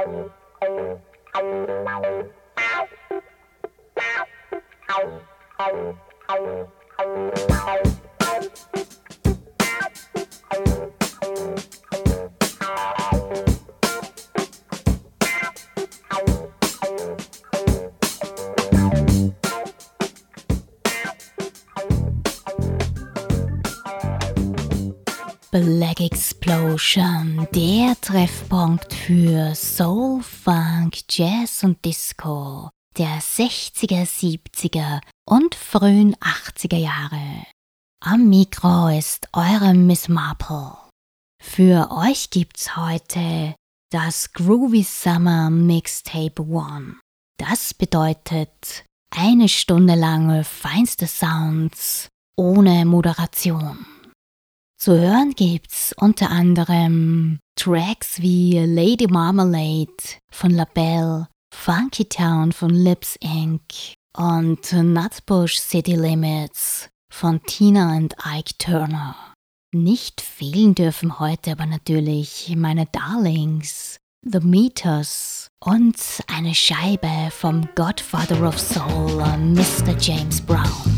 [0.00, 0.30] Thank
[7.84, 7.99] you.
[25.62, 36.16] Black Explosion, der Treffpunkt für Soul, Funk, Jazz und Disco der 60er, 70er und frühen
[36.16, 37.44] 80er Jahre.
[38.02, 40.72] Am Mikro ist eure Miss Marple.
[41.42, 43.54] Für euch gibt's heute
[43.90, 46.96] das Groovy Summer Mixtape One.
[47.38, 53.86] Das bedeutet eine Stunde lange feinste Sounds ohne Moderation.
[54.82, 59.92] Zu hören gibt's unter anderem Tracks wie Lady Marmalade
[60.32, 63.60] von LaBelle, Funky Town von Lips Inc.
[64.16, 69.34] und Nutbush City Limits von Tina und Ike Turner.
[69.74, 75.98] Nicht fehlen dürfen heute aber natürlich meine Darlings, The Meters und
[76.34, 79.94] eine Scheibe vom Godfather of Soul, Mr.
[80.00, 80.89] James Brown.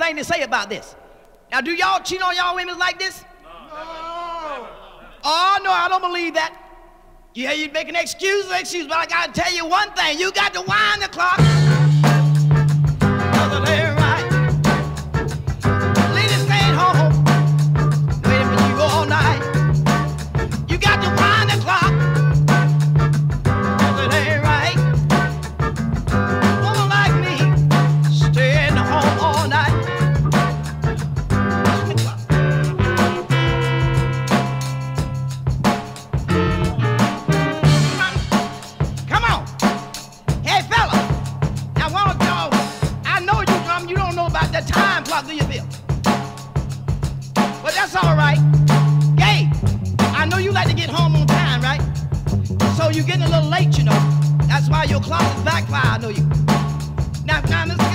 [0.00, 0.94] anything to say about this.
[1.50, 3.24] Now, do y'all cheat on y'all women like this?
[3.42, 3.50] No.
[3.50, 4.68] no.
[5.24, 6.62] Oh, no, I don't believe that.
[7.34, 10.18] Yeah, you make an excuse, excuse, but I gotta tell you one thing.
[10.18, 11.85] You got to wind the clock.
[54.96, 55.82] your closet backfire.
[55.84, 56.22] I know you.
[57.26, 57.85] Now, now, Mr.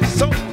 [0.00, 0.47] looking so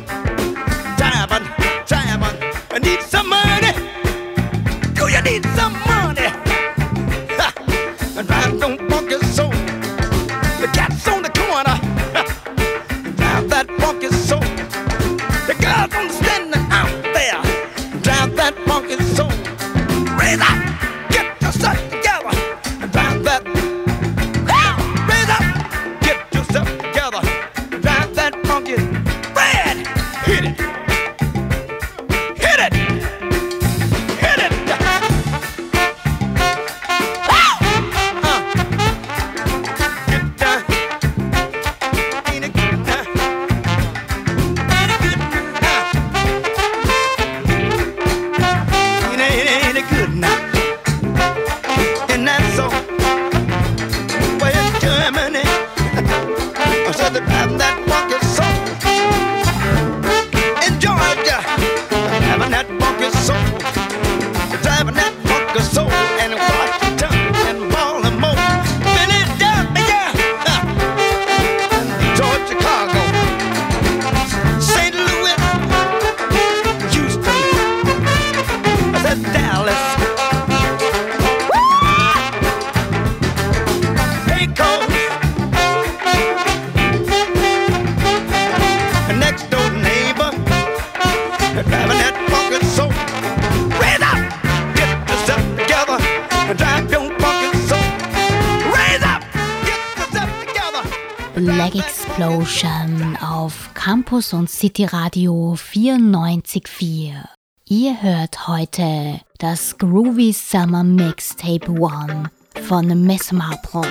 [104.36, 107.14] und City Radio 94.4.
[107.68, 112.30] Ihr hört heute das Groovy Summer Mixtape 1
[112.68, 113.84] von Mesmer Pro.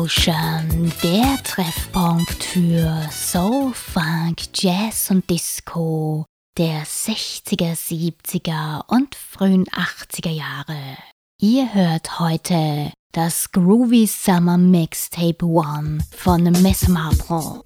[0.00, 6.24] Explosion, der Treffpunkt für Soul, Funk, Jazz und Disco
[6.56, 10.96] der 60er, 70er und frühen 80er Jahre.
[11.38, 17.62] Ihr hört heute das Groovy Summer Mixtape One von Miss Marple.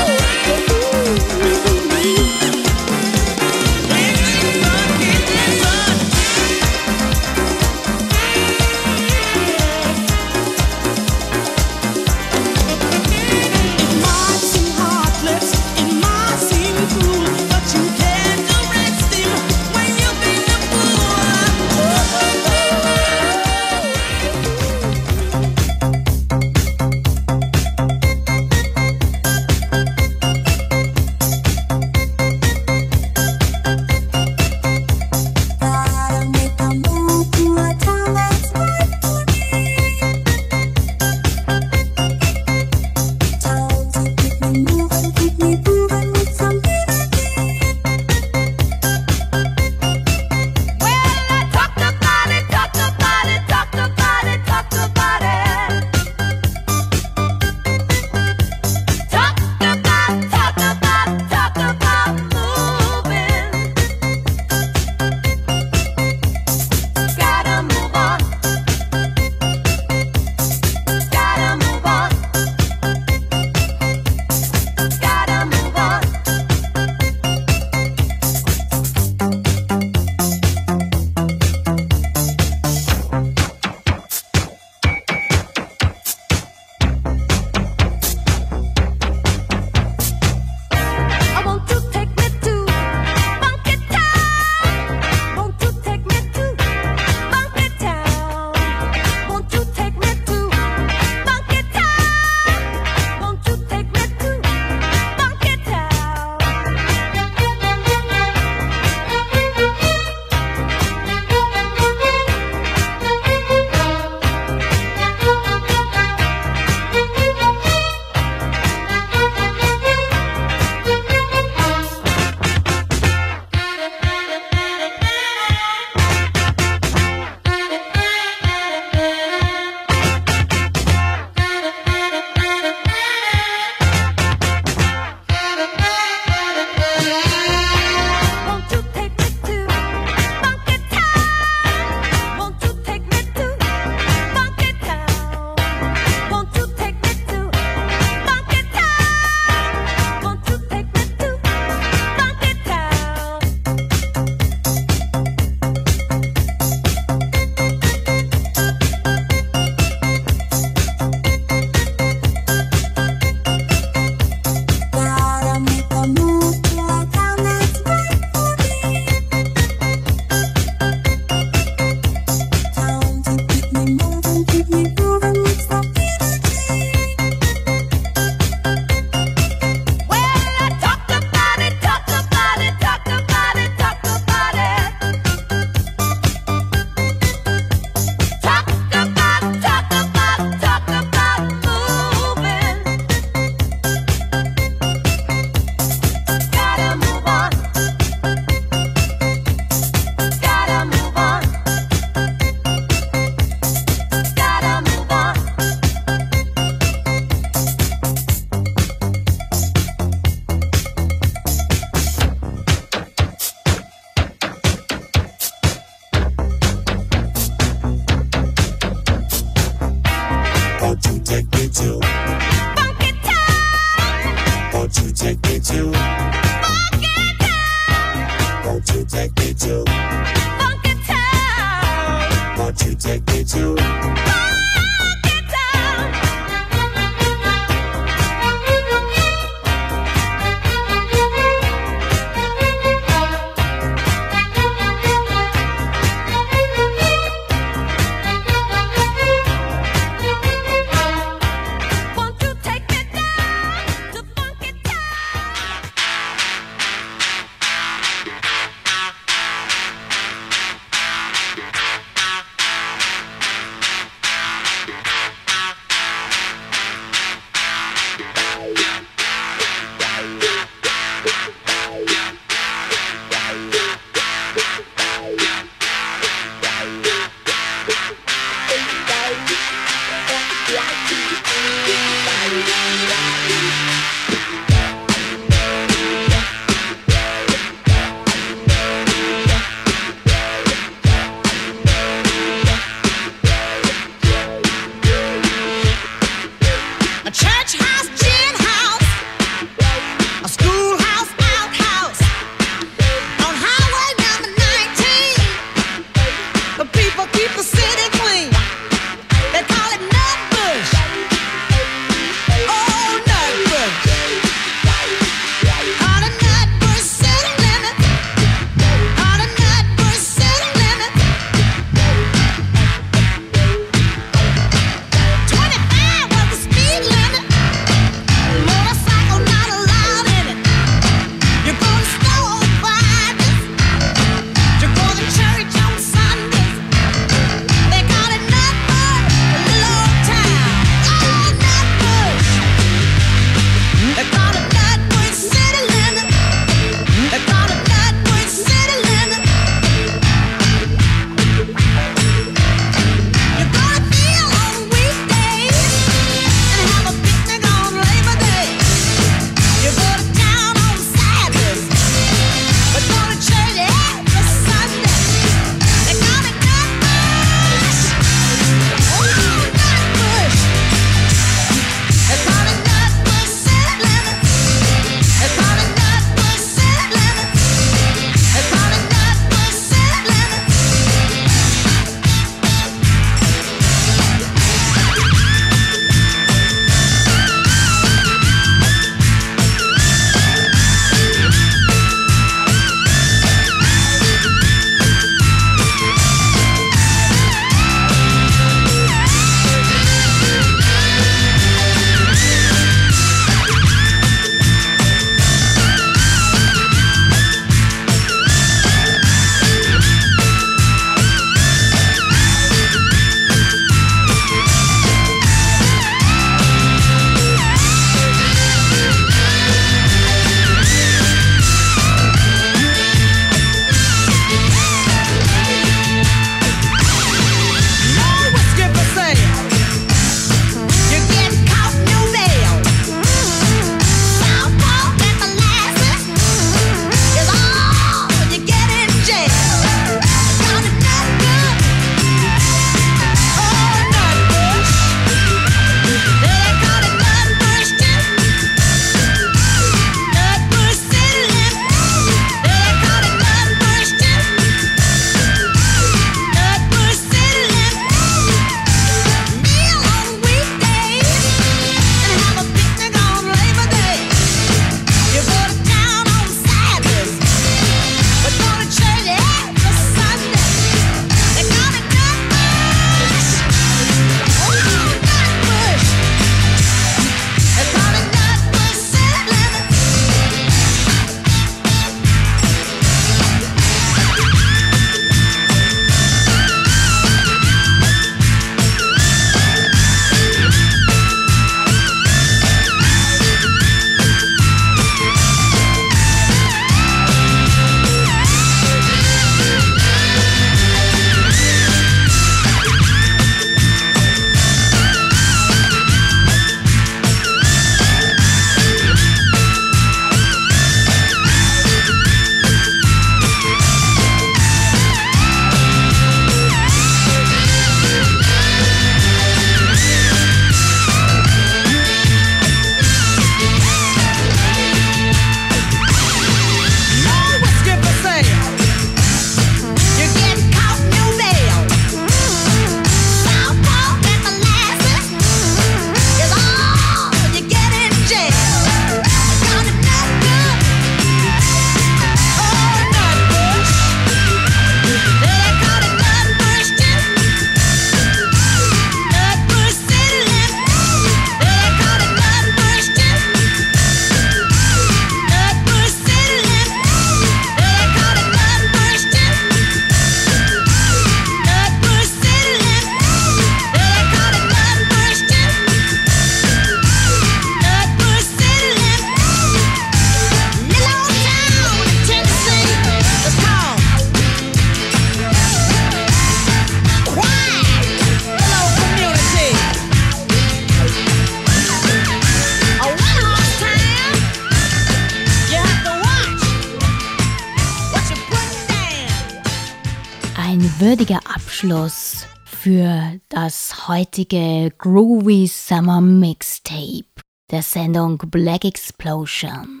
[591.86, 597.26] Abschluss für das heutige Groovy Summer Mixtape
[597.70, 600.00] der Sendung Black Explosion.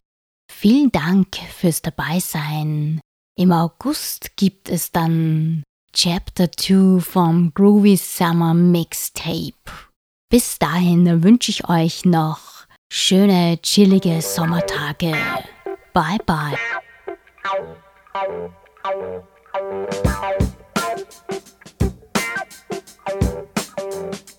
[0.50, 3.00] Vielen Dank fürs Dabeisein.
[3.38, 5.62] Im August gibt es dann
[5.92, 9.54] Chapter 2 vom Groovy Summer Mixtape.
[10.28, 15.14] Bis dahin wünsche ich euch noch schöne, chillige Sommertage.
[15.92, 16.56] Bye bye.
[23.06, 23.22] Thank
[24.30, 24.35] you.